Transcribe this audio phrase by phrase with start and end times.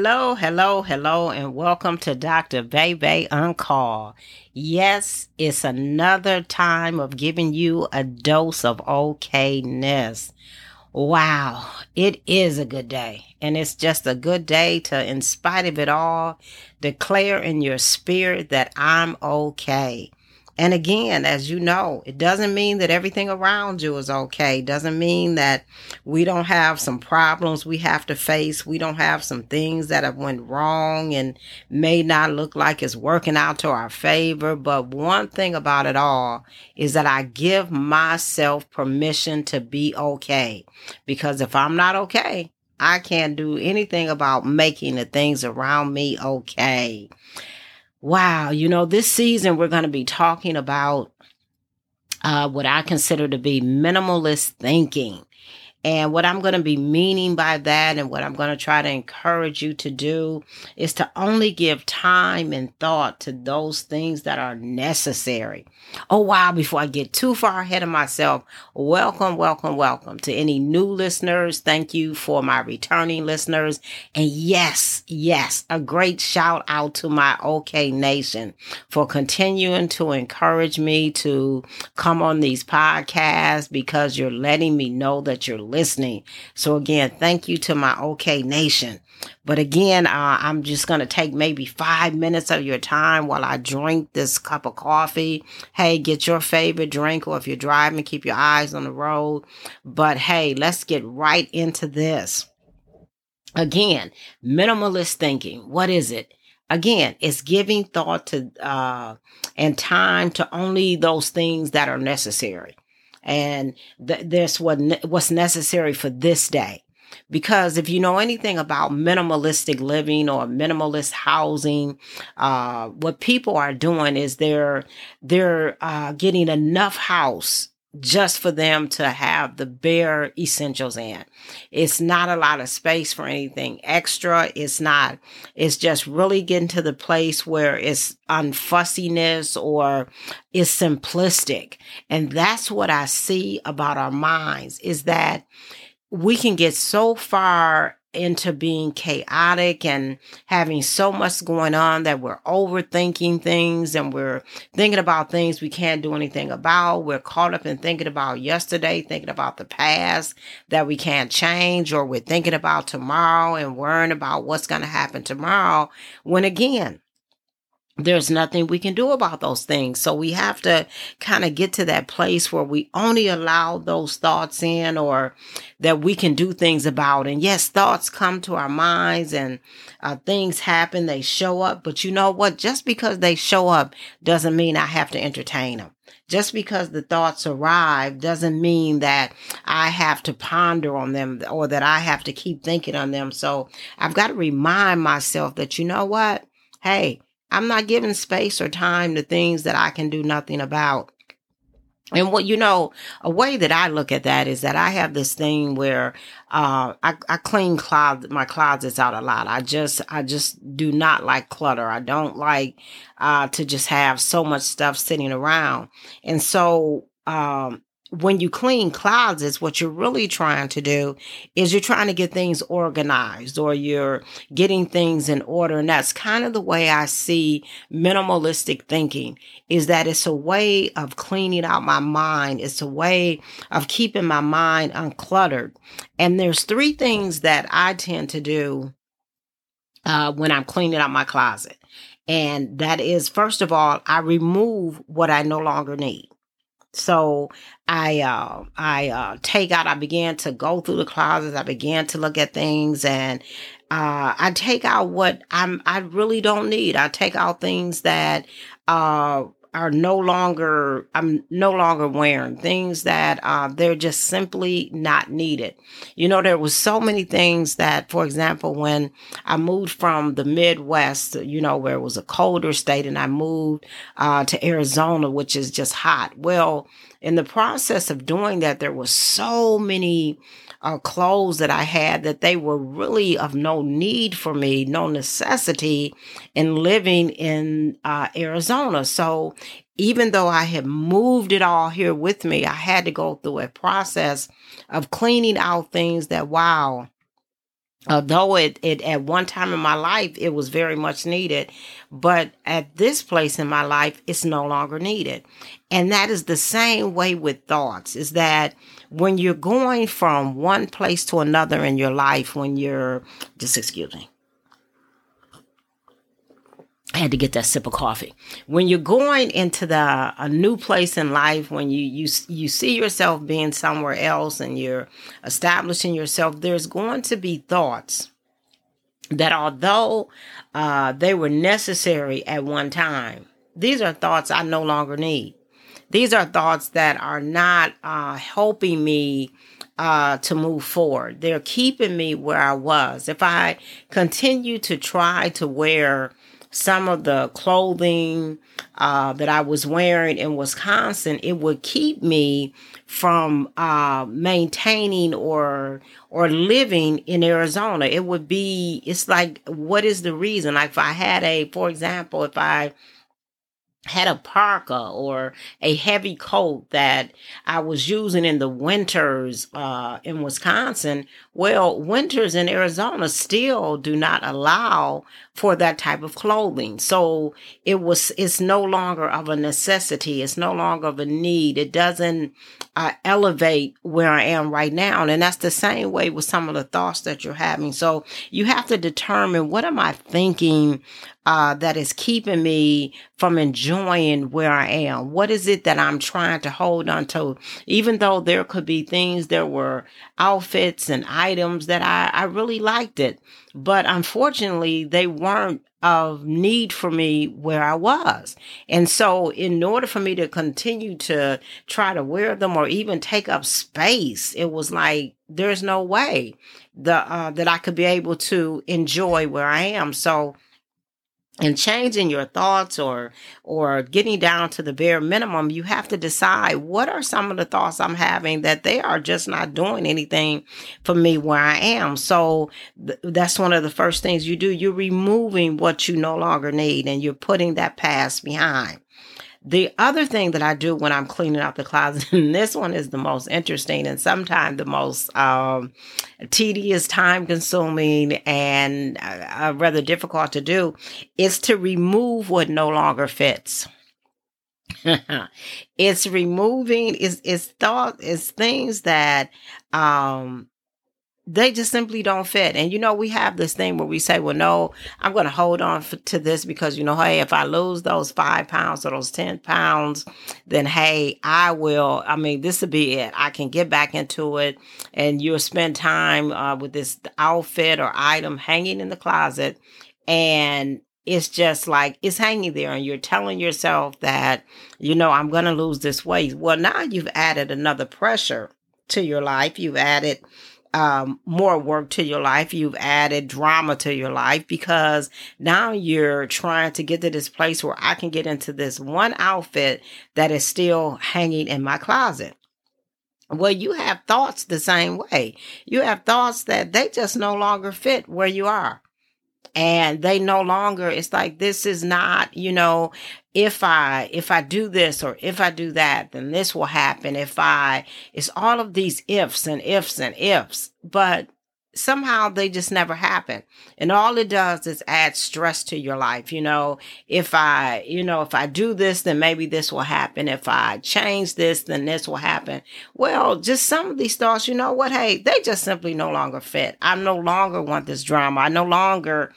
[0.00, 2.62] Hello, hello, hello, and welcome to Dr.
[2.62, 4.14] Bebe on Call.
[4.52, 10.32] Yes, it's another time of giving you a dose of okayness.
[10.92, 13.34] Wow, it is a good day.
[13.42, 16.38] And it's just a good day to, in spite of it all,
[16.80, 20.12] declare in your spirit that I'm okay.
[20.58, 24.58] And again, as you know, it doesn't mean that everything around you is okay.
[24.58, 25.64] It doesn't mean that
[26.04, 28.66] we don't have some problems we have to face.
[28.66, 31.38] We don't have some things that have went wrong and
[31.70, 34.56] may not look like it's working out to our favor.
[34.56, 36.44] But one thing about it all
[36.74, 40.64] is that I give myself permission to be okay.
[41.06, 46.18] Because if I'm not okay, I can't do anything about making the things around me
[46.18, 47.08] okay.
[48.00, 51.12] Wow, you know, this season we're going to be talking about
[52.22, 55.24] uh, what I consider to be minimalist thinking.
[55.84, 58.82] And what I'm going to be meaning by that and what I'm going to try
[58.82, 60.42] to encourage you to do
[60.76, 65.64] is to only give time and thought to those things that are necessary.
[66.10, 66.50] Oh, wow.
[66.52, 68.42] Before I get too far ahead of myself,
[68.74, 71.60] welcome, welcome, welcome to any new listeners.
[71.60, 73.80] Thank you for my returning listeners.
[74.14, 78.52] And yes, yes, a great shout out to my OK Nation
[78.90, 81.62] for continuing to encourage me to
[81.94, 86.24] come on these podcasts because you're letting me know that you're listening.
[86.54, 89.00] So again, thank you to my OK Nation.
[89.44, 93.44] But again, uh, I'm just going to take maybe five minutes of your time while
[93.44, 95.44] I drink this cup of coffee.
[95.72, 99.44] Hey, get your favorite drink, or if you're driving, keep your eyes on the road.
[99.84, 102.46] But hey, let's get right into this.
[103.54, 104.12] Again,
[104.44, 105.68] minimalist thinking.
[105.68, 106.32] What is it?
[106.70, 109.16] Again, it's giving thought to uh,
[109.56, 112.76] and time to only those things that are necessary
[113.22, 113.74] and
[114.06, 116.82] th- there's what ne- what's necessary for this day.
[117.30, 121.98] Because if you know anything about minimalistic living or minimalist housing,
[122.36, 124.84] uh, what people are doing is they're
[125.22, 127.68] they're uh, getting enough house
[128.00, 131.24] just for them to have the bare essentials in.
[131.70, 134.52] It's not a lot of space for anything extra.
[134.54, 135.18] It's not,
[135.54, 140.08] it's just really getting to the place where it's unfussiness or
[140.52, 141.78] it's simplistic.
[142.10, 145.46] And that's what I see about our minds is that
[146.10, 152.20] we can get so far into being chaotic and having so much going on that
[152.20, 154.42] we're overthinking things and we're
[154.74, 157.00] thinking about things we can't do anything about.
[157.00, 160.34] We're caught up in thinking about yesterday, thinking about the past
[160.68, 164.86] that we can't change, or we're thinking about tomorrow and worrying about what's going to
[164.86, 165.90] happen tomorrow.
[166.22, 167.00] When again,
[167.98, 170.00] there's nothing we can do about those things.
[170.00, 170.86] So we have to
[171.18, 175.34] kind of get to that place where we only allow those thoughts in or
[175.80, 177.26] that we can do things about.
[177.26, 179.58] And yes, thoughts come to our minds and
[180.00, 181.82] uh, things happen, they show up.
[181.82, 182.56] But you know what?
[182.56, 185.90] Just because they show up doesn't mean I have to entertain them.
[186.28, 189.32] Just because the thoughts arrive doesn't mean that
[189.64, 193.32] I have to ponder on them or that I have to keep thinking on them.
[193.32, 196.44] So I've got to remind myself that, you know what?
[196.80, 197.20] Hey,
[197.50, 201.12] I'm not giving space or time to things that I can do nothing about.
[202.12, 205.12] And what you know, a way that I look at that is that I have
[205.12, 206.14] this thing where
[206.50, 209.46] uh, I, I clean closet my closets out a lot.
[209.46, 211.86] I just I just do not like clutter.
[211.86, 212.78] I don't like
[213.18, 215.88] uh, to just have so much stuff sitting around.
[216.24, 221.16] And so um, when you clean closets, what you're really trying to do
[221.54, 224.22] is you're trying to get things organized or you're
[224.54, 225.78] getting things in order.
[225.78, 230.90] And that's kind of the way I see minimalistic thinking is that it's a way
[230.90, 232.60] of cleaning out my mind.
[232.60, 235.74] It's a way of keeping my mind uncluttered.
[236.18, 238.94] And there's three things that I tend to do
[240.06, 241.76] uh, when I'm cleaning out my closet.
[242.26, 246.28] And that is, first of all, I remove what I no longer need.
[246.94, 247.50] So
[247.86, 249.86] I uh, I uh, take out.
[249.86, 251.56] I began to go through the closets.
[251.56, 253.42] I began to look at things, and
[253.90, 255.82] uh, I take out what I'm.
[255.86, 256.96] I really don't need.
[256.96, 258.46] I take out things that
[258.88, 259.44] uh,
[259.74, 265.74] are no longer I'm no longer wearing things that uh, they're just simply not needed.
[266.16, 269.10] You know, there was so many things that, for example, when
[269.44, 273.26] I moved from the Midwest, you know, where it was a colder state, and I
[273.26, 273.86] moved
[274.16, 276.36] uh, to Arizona, which is just hot.
[276.38, 276.88] Well,
[277.20, 280.38] in the process of doing that, there was so many
[280.80, 285.08] uh, clothes that I had that they were really of no need for me, no
[285.08, 286.14] necessity
[286.54, 289.04] in living in uh, Arizona.
[289.04, 289.54] So
[289.96, 293.58] even though I had moved it all here with me, I had to go through
[293.60, 294.48] a process
[294.88, 297.08] of cleaning out things that, wow,
[298.08, 301.70] although it, it at one time in my life it was very much needed
[302.10, 305.44] but at this place in my life it's no longer needed
[305.90, 308.74] and that is the same way with thoughts is that
[309.10, 313.22] when you're going from one place to another in your life when you're
[313.58, 314.28] just excuse me
[317.14, 318.34] I had to get that sip of coffee.
[318.66, 322.96] When you're going into the a new place in life, when you you you see
[322.96, 325.08] yourself being somewhere else and you're
[325.42, 328.30] establishing yourself, there's going to be thoughts
[329.30, 330.28] that although
[330.74, 335.54] uh, they were necessary at one time, these are thoughts I no longer need.
[336.10, 339.50] These are thoughts that are not uh, helping me
[339.98, 341.40] uh, to move forward.
[341.40, 343.28] They're keeping me where I was.
[343.28, 343.78] If I
[344.10, 346.32] continue to try to wear
[346.70, 348.58] some of the clothing
[348.96, 352.74] uh, that I was wearing in Wisconsin, it would keep me
[353.06, 356.00] from uh, maintaining or
[356.30, 358.04] or living in Arizona.
[358.06, 359.02] It would be.
[359.04, 360.74] It's like, what is the reason?
[360.74, 362.92] Like, if I had a, for example, if I
[364.06, 365.52] had a parka or
[365.82, 367.32] a heavy coat that
[367.66, 371.26] I was using in the winters uh, in Wisconsin.
[371.52, 376.98] Well, winters in Arizona still do not allow for that type of clothing.
[377.00, 377.54] So
[377.84, 380.42] it was, it's no longer of a necessity.
[380.42, 381.76] It's no longer of a need.
[381.76, 382.54] It doesn't
[382.94, 385.26] uh, elevate where I am right now.
[385.26, 387.92] And that's the same way with some of the thoughts that you're having.
[387.92, 391.02] So you have to determine what am I thinking
[391.48, 395.30] uh, that is keeping me from enjoying where I am?
[395.30, 397.56] What is it that I'm trying to hold on to?
[397.86, 400.04] Even though there could be things, there were
[400.36, 403.40] outfits and items that I, I really liked it.
[403.74, 408.54] But unfortunately, they weren't of need for me where I was.
[408.86, 413.20] And so in order for me to continue to try to wear them or even
[413.20, 416.52] take up space, it was like, there's no way
[416.94, 420.12] the, uh, that I could be able to enjoy where I am.
[420.12, 420.54] So,
[421.60, 423.32] and changing your thoughts or
[423.64, 427.56] or getting down to the bare minimum you have to decide what are some of
[427.56, 430.64] the thoughts i'm having that they are just not doing anything
[431.04, 432.16] for me where i am.
[432.16, 432.70] So
[433.04, 434.70] th- that's one of the first things you do.
[434.70, 439.00] You're removing what you no longer need and you're putting that past behind
[439.64, 442.94] the other thing that I do when I'm cleaning out the closet, and this one
[442.94, 445.92] is the most interesting and sometimes the most um,
[446.50, 450.94] tedious, time consuming, and uh, rather difficult to do,
[451.36, 453.88] is to remove what no longer fits.
[455.98, 459.50] it's removing is it's thought is things that
[459.92, 460.66] um
[461.50, 462.76] they just simply don't fit.
[462.76, 465.50] And you know, we have this thing where we say, well, no, I'm going to
[465.50, 469.06] hold on f- to this because, you know, hey, if I lose those five pounds
[469.06, 470.26] or those 10 pounds,
[470.66, 473.32] then hey, I will, I mean, this will be it.
[473.34, 474.76] I can get back into it
[475.14, 479.78] and you'll spend time uh, with this outfit or item hanging in the closet.
[480.26, 484.64] And it's just like it's hanging there and you're telling yourself that,
[484.98, 486.56] you know, I'm going to lose this weight.
[486.56, 488.70] Well, now you've added another pressure
[489.08, 489.78] to your life.
[489.78, 490.40] You've added
[490.94, 492.74] um, more work to your life.
[492.74, 497.82] You've added drama to your life because now you're trying to get to this place
[497.82, 500.02] where I can get into this one outfit
[500.34, 502.56] that is still hanging in my closet.
[503.50, 505.56] Well, you have thoughts the same way.
[505.86, 509.00] You have thoughts that they just no longer fit where you are
[509.74, 513.12] and they no longer it's like this is not you know
[513.54, 517.36] if i if i do this or if i do that then this will happen.
[517.36, 520.90] If i it's all of these ifs and ifs and ifs.
[521.04, 521.48] But
[521.98, 523.62] somehow they just never happen.
[523.96, 526.52] And all it does is add stress to your life.
[526.52, 530.48] You know, if I, you know, if I do this, then maybe this will happen.
[530.48, 532.82] If I change this, then this will happen.
[533.14, 535.12] Well, just some of these thoughts, you know what?
[535.12, 536.96] Hey, they just simply no longer fit.
[537.02, 538.60] I no longer want this drama.
[538.60, 539.52] I no longer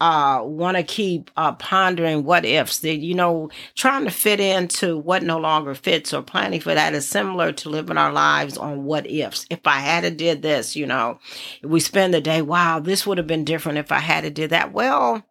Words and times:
uh, 0.00 0.42
want 0.44 0.76
to 0.76 0.82
keep 0.82 1.30
uh, 1.36 1.52
pondering 1.52 2.24
what 2.24 2.44
ifs. 2.44 2.80
That 2.80 2.96
you 2.96 3.14
know, 3.14 3.50
trying 3.74 4.04
to 4.04 4.10
fit 4.10 4.40
into 4.40 4.98
what 4.98 5.22
no 5.22 5.38
longer 5.38 5.74
fits 5.74 6.12
or 6.12 6.22
planning 6.22 6.60
for 6.60 6.74
that 6.74 6.94
is 6.94 7.08
similar 7.08 7.52
to 7.52 7.68
living 7.68 7.96
our 7.96 8.12
lives 8.12 8.58
on 8.58 8.84
what 8.84 9.08
ifs. 9.10 9.46
If 9.50 9.60
I 9.64 9.78
had 9.78 10.02
to 10.02 10.10
did 10.10 10.42
this, 10.42 10.76
you 10.76 10.86
know, 10.86 11.18
we 11.62 11.80
spend 11.80 12.12
the 12.14 12.20
day, 12.20 12.42
wow, 12.42 12.80
this 12.80 13.06
would 13.06 13.18
have 13.18 13.26
been 13.26 13.44
different 13.44 13.78
if 13.78 13.92
I 13.92 14.00
had 14.00 14.24
to 14.24 14.30
did 14.30 14.50
that. 14.50 14.72
Well, 14.72 15.24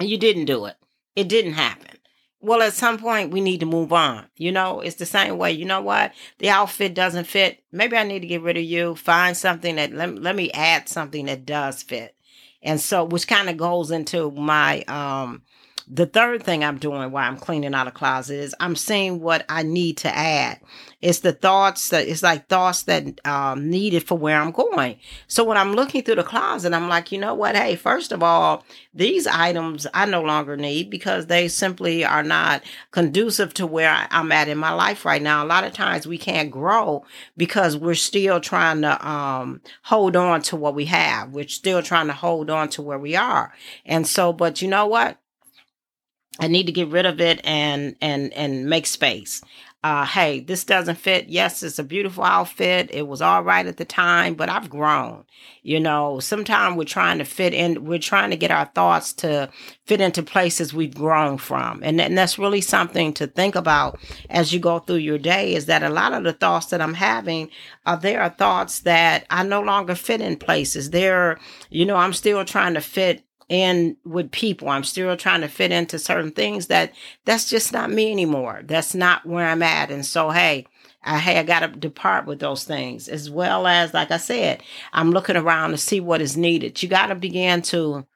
you 0.00 0.16
didn't 0.16 0.46
do 0.46 0.64
it. 0.66 0.76
It 1.14 1.28
didn't 1.28 1.54
happen. 1.54 1.98
Well, 2.40 2.62
at 2.62 2.72
some 2.72 2.98
point 2.98 3.32
we 3.32 3.40
need 3.40 3.60
to 3.60 3.66
move 3.66 3.92
on. 3.92 4.26
You 4.36 4.52
know, 4.52 4.80
it's 4.80 4.96
the 4.96 5.06
same 5.06 5.38
way. 5.38 5.52
You 5.52 5.64
know 5.64 5.80
what? 5.80 6.12
The 6.38 6.50
outfit 6.50 6.94
doesn't 6.94 7.24
fit. 7.24 7.64
Maybe 7.72 7.96
I 7.96 8.04
need 8.04 8.20
to 8.20 8.28
get 8.28 8.42
rid 8.42 8.56
of 8.56 8.62
you. 8.62 8.94
Find 8.94 9.36
something 9.36 9.74
that 9.74 9.92
let, 9.92 10.14
let 10.14 10.36
me 10.36 10.50
add 10.52 10.88
something 10.88 11.26
that 11.26 11.44
does 11.44 11.82
fit 11.82 12.14
and 12.62 12.80
so 12.80 13.04
which 13.04 13.28
kind 13.28 13.48
of 13.48 13.56
goes 13.56 13.90
into 13.90 14.30
my 14.32 14.82
um 14.82 15.42
the 15.90 16.06
third 16.06 16.42
thing 16.42 16.62
I'm 16.62 16.78
doing 16.78 17.10
while 17.10 17.26
I'm 17.26 17.38
cleaning 17.38 17.74
out 17.74 17.86
a 17.88 17.90
closet 17.90 18.36
is 18.38 18.54
I'm 18.60 18.76
seeing 18.76 19.20
what 19.20 19.46
I 19.48 19.62
need 19.62 19.96
to 19.98 20.14
add. 20.14 20.60
It's 21.00 21.20
the 21.20 21.32
thoughts 21.32 21.88
that 21.90 22.06
it's 22.06 22.22
like 22.22 22.48
thoughts 22.48 22.82
that 22.82 23.24
um, 23.26 23.70
needed 23.70 24.02
for 24.02 24.18
where 24.18 24.38
I'm 24.38 24.50
going. 24.50 24.98
So 25.28 25.44
when 25.44 25.56
I'm 25.56 25.74
looking 25.74 26.02
through 26.02 26.16
the 26.16 26.24
closet, 26.24 26.74
I'm 26.74 26.88
like, 26.88 27.10
you 27.10 27.18
know 27.18 27.34
what? 27.34 27.56
Hey, 27.56 27.76
first 27.76 28.12
of 28.12 28.22
all, 28.22 28.64
these 28.92 29.26
items 29.26 29.86
I 29.94 30.04
no 30.04 30.22
longer 30.22 30.56
need 30.56 30.90
because 30.90 31.26
they 31.26 31.48
simply 31.48 32.04
are 32.04 32.24
not 32.24 32.62
conducive 32.90 33.54
to 33.54 33.66
where 33.66 34.08
I'm 34.10 34.32
at 34.32 34.48
in 34.48 34.58
my 34.58 34.72
life 34.72 35.04
right 35.04 35.22
now. 35.22 35.42
A 35.42 35.46
lot 35.46 35.64
of 35.64 35.72
times 35.72 36.06
we 36.06 36.18
can't 36.18 36.50
grow 36.50 37.04
because 37.36 37.76
we're 37.76 37.94
still 37.94 38.40
trying 38.40 38.82
to 38.82 39.08
um, 39.08 39.62
hold 39.84 40.16
on 40.16 40.42
to 40.42 40.56
what 40.56 40.74
we 40.74 40.86
have. 40.86 41.30
We're 41.30 41.48
still 41.48 41.82
trying 41.82 42.08
to 42.08 42.12
hold 42.12 42.50
on 42.50 42.68
to 42.70 42.82
where 42.82 42.98
we 42.98 43.16
are. 43.16 43.54
And 43.86 44.06
so, 44.06 44.32
but 44.32 44.60
you 44.60 44.68
know 44.68 44.86
what? 44.86 45.18
I 46.38 46.48
need 46.48 46.66
to 46.66 46.72
get 46.72 46.88
rid 46.88 47.06
of 47.06 47.20
it 47.20 47.40
and 47.44 47.96
and 48.00 48.32
and 48.32 48.66
make 48.66 48.86
space 48.86 49.42
uh, 49.84 50.04
hey, 50.04 50.40
this 50.40 50.64
doesn't 50.64 50.96
fit. 50.96 51.28
Yes, 51.28 51.62
it's 51.62 51.78
a 51.78 51.84
beautiful 51.84 52.24
outfit. 52.24 52.90
It 52.92 53.06
was 53.06 53.22
all 53.22 53.44
right 53.44 53.64
at 53.64 53.76
the 53.76 53.84
time, 53.84 54.34
but 54.34 54.48
I've 54.48 54.68
grown. 54.68 55.24
You 55.62 55.78
know, 55.78 56.18
sometimes 56.18 56.76
we're 56.76 56.82
trying 56.82 57.18
to 57.18 57.24
fit 57.24 57.54
in, 57.54 57.84
we're 57.84 58.00
trying 58.00 58.30
to 58.30 58.36
get 58.36 58.50
our 58.50 58.64
thoughts 58.66 59.12
to 59.14 59.50
fit 59.86 60.00
into 60.00 60.22
places 60.24 60.74
we've 60.74 60.94
grown 60.94 61.38
from. 61.38 61.80
And, 61.84 62.00
and 62.00 62.18
that's 62.18 62.40
really 62.40 62.60
something 62.60 63.12
to 63.14 63.28
think 63.28 63.54
about 63.54 64.00
as 64.30 64.52
you 64.52 64.58
go 64.58 64.80
through 64.80 64.96
your 64.96 65.18
day 65.18 65.54
is 65.54 65.66
that 65.66 65.84
a 65.84 65.90
lot 65.90 66.12
of 66.12 66.24
the 66.24 66.32
thoughts 66.32 66.66
that 66.66 66.80
I'm 66.80 66.94
having, 66.94 67.48
uh, 67.86 67.94
there 67.94 68.20
are 68.20 68.30
thoughts 68.30 68.80
that 68.80 69.26
I 69.30 69.44
no 69.44 69.60
longer 69.60 69.94
fit 69.94 70.20
in 70.20 70.38
places. 70.38 70.90
They're, 70.90 71.38
you 71.70 71.86
know, 71.86 71.96
I'm 71.96 72.14
still 72.14 72.44
trying 72.44 72.74
to 72.74 72.80
fit 72.80 73.22
in 73.48 73.96
with 74.04 74.30
people. 74.30 74.68
I'm 74.68 74.84
still 74.84 75.16
trying 75.16 75.40
to 75.40 75.48
fit 75.48 75.72
into 75.72 75.98
certain 75.98 76.30
things 76.32 76.66
that 76.66 76.92
that's 77.24 77.48
just 77.48 77.72
not 77.72 77.90
me 77.90 78.12
anymore. 78.12 78.62
That's 78.64 78.94
not 78.94 79.26
where 79.26 79.46
I'm 79.46 79.62
at. 79.62 79.90
And 79.90 80.04
so, 80.04 80.30
hey, 80.30 80.66
I, 81.02 81.38
I 81.38 81.42
got 81.42 81.60
to 81.60 81.68
depart 81.68 82.26
with 82.26 82.40
those 82.40 82.64
things 82.64 83.08
as 83.08 83.30
well 83.30 83.66
as, 83.66 83.94
like 83.94 84.10
I 84.10 84.18
said, 84.18 84.62
I'm 84.92 85.10
looking 85.10 85.36
around 85.36 85.70
to 85.70 85.78
see 85.78 86.00
what 86.00 86.20
is 86.20 86.36
needed. 86.36 86.82
You 86.82 86.88
got 86.88 87.06
to 87.06 87.14
begin 87.14 87.62
to 87.62 88.06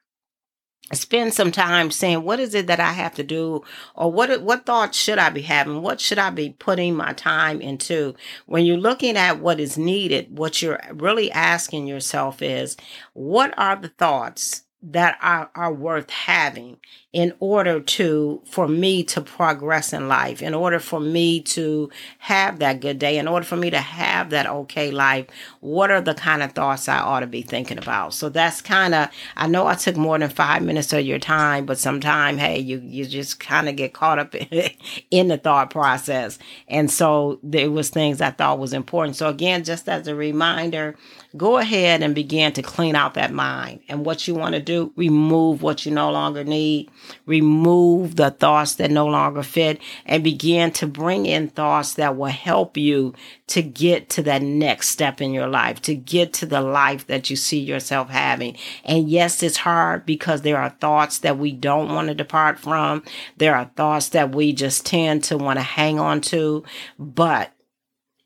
spend 0.91 1.33
some 1.33 1.51
time 1.51 1.89
saying 1.89 2.23
what 2.23 2.39
is 2.39 2.53
it 2.53 2.67
that 2.67 2.79
I 2.79 2.91
have 2.91 3.15
to 3.15 3.23
do 3.23 3.63
or 3.95 4.11
what 4.11 4.41
what 4.43 4.65
thoughts 4.65 4.97
should 4.97 5.17
I 5.17 5.29
be 5.29 5.41
having 5.41 5.81
what 5.81 6.01
should 6.01 6.19
I 6.19 6.29
be 6.29 6.51
putting 6.51 6.93
my 6.95 7.13
time 7.13 7.61
into 7.61 8.13
when 8.45 8.65
you're 8.65 8.77
looking 8.77 9.17
at 9.17 9.39
what 9.39 9.59
is 9.59 9.77
needed 9.77 10.37
what 10.37 10.61
you're 10.61 10.79
really 10.91 11.31
asking 11.31 11.87
yourself 11.87 12.41
is 12.41 12.75
what 13.13 13.57
are 13.57 13.77
the 13.77 13.87
thoughts 13.87 14.63
that 14.83 15.17
are, 15.21 15.51
are 15.55 15.73
worth 15.73 16.09
having 16.11 16.77
in 17.13 17.31
order 17.39 17.79
to 17.79 18.41
for 18.43 18.67
me 18.67 19.03
to 19.03 19.21
progress 19.21 19.93
in 19.93 20.07
life 20.07 20.41
in 20.41 20.55
order 20.55 20.79
for 20.79 20.99
me 20.99 21.39
to 21.39 21.89
have 22.17 22.57
that 22.59 22.81
good 22.81 22.97
day 22.97 23.17
in 23.19 23.27
order 23.27 23.45
for 23.45 23.55
me 23.55 23.69
to 23.69 23.79
have 23.79 24.31
that 24.31 24.47
okay 24.47 24.89
life 24.89 25.27
what 25.59 25.91
are 25.91 26.01
the 26.01 26.15
kind 26.15 26.41
of 26.41 26.51
thoughts 26.53 26.89
i 26.89 26.97
ought 26.97 27.21
to 27.21 27.27
be 27.27 27.41
thinking 27.41 27.77
about? 27.77 28.13
So 28.13 28.29
that's 28.29 28.61
kind 28.61 28.93
of 28.93 29.09
i 29.37 29.47
know 29.47 29.67
i 29.67 29.75
took 29.75 29.95
more 29.95 30.17
than 30.17 30.29
five 30.29 30.63
minutes 30.63 30.91
of 30.91 31.05
your 31.05 31.19
time 31.19 31.65
but 31.65 31.77
sometimes 31.77 32.39
hey 32.39 32.59
you 32.59 32.81
you 32.83 33.05
just 33.05 33.39
kind 33.39 33.69
of 33.69 33.75
get 33.75 33.93
caught 33.93 34.19
up 34.19 34.35
in 35.11 35.27
the 35.27 35.37
thought 35.37 35.69
process. 35.69 36.39
And 36.67 36.89
so 36.89 37.39
there 37.43 37.69
was 37.69 37.89
things 37.89 38.21
i 38.21 38.31
thought 38.31 38.59
was 38.59 38.73
important. 38.73 39.15
So 39.15 39.29
again 39.29 39.63
just 39.63 39.87
as 39.87 40.07
a 40.07 40.15
reminder 40.15 40.95
go 41.35 41.57
ahead 41.57 42.03
and 42.03 42.13
begin 42.13 42.53
to 42.53 42.61
clean 42.61 42.95
out 42.95 43.15
that 43.15 43.31
mind. 43.31 43.79
And 43.89 44.05
what 44.05 44.27
you 44.27 44.35
want 44.35 44.55
to 44.55 44.61
do 44.61 44.91
remove 44.95 45.61
what 45.61 45.85
you 45.85 45.91
no 45.91 46.11
longer 46.11 46.43
need 46.43 46.89
remove 47.25 48.15
the 48.15 48.31
thoughts 48.31 48.75
that 48.75 48.91
no 48.91 49.05
longer 49.05 49.43
fit 49.43 49.79
and 50.05 50.23
begin 50.23 50.71
to 50.71 50.87
bring 50.87 51.25
in 51.25 51.47
thoughts 51.49 51.93
that 51.95 52.17
will 52.17 52.25
help 52.25 52.77
you 52.77 53.13
to 53.47 53.61
get 53.61 54.09
to 54.09 54.23
that 54.23 54.41
next 54.41 54.89
step 54.89 55.21
in 55.21 55.33
your 55.33 55.47
life, 55.47 55.81
to 55.81 55.95
get 55.95 56.33
to 56.33 56.45
the 56.45 56.61
life 56.61 57.07
that 57.07 57.29
you 57.29 57.35
see 57.35 57.59
yourself 57.59 58.09
having. 58.09 58.57
And 58.83 59.09
yes, 59.09 59.43
it's 59.43 59.57
hard 59.57 60.05
because 60.05 60.41
there 60.41 60.57
are 60.57 60.69
thoughts 60.69 61.19
that 61.19 61.37
we 61.37 61.51
don't 61.51 61.93
want 61.93 62.07
to 62.07 62.15
depart 62.15 62.59
from. 62.59 63.03
There 63.37 63.55
are 63.55 63.71
thoughts 63.75 64.09
that 64.09 64.33
we 64.33 64.53
just 64.53 64.85
tend 64.85 65.23
to 65.25 65.37
want 65.37 65.59
to 65.59 65.63
hang 65.63 65.99
on 65.99 66.21
to. 66.21 66.63
But 66.97 67.53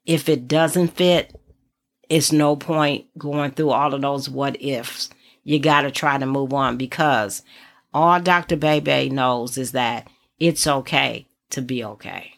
if 0.06 0.30
it 0.30 0.48
doesn't 0.48 0.96
fit, 0.96 1.36
it's 2.10 2.32
no 2.32 2.56
point 2.56 3.06
going 3.18 3.52
through 3.52 3.72
all 3.72 3.94
of 3.94 4.02
those 4.02 4.30
what 4.30 4.62
ifs. 4.62 5.10
You 5.44 5.60
got 5.60 5.82
to 5.82 5.92
try 5.92 6.18
to 6.18 6.26
move 6.26 6.54
on 6.54 6.78
because 6.78 7.42
all 7.94 8.20
Dr. 8.20 8.58
Bebe 8.58 9.10
knows 9.10 9.58
is 9.58 9.72
that 9.72 10.08
it's 10.40 10.68
okay 10.68 11.28
to 11.50 11.62
be 11.62 11.84
okay. 11.84 12.34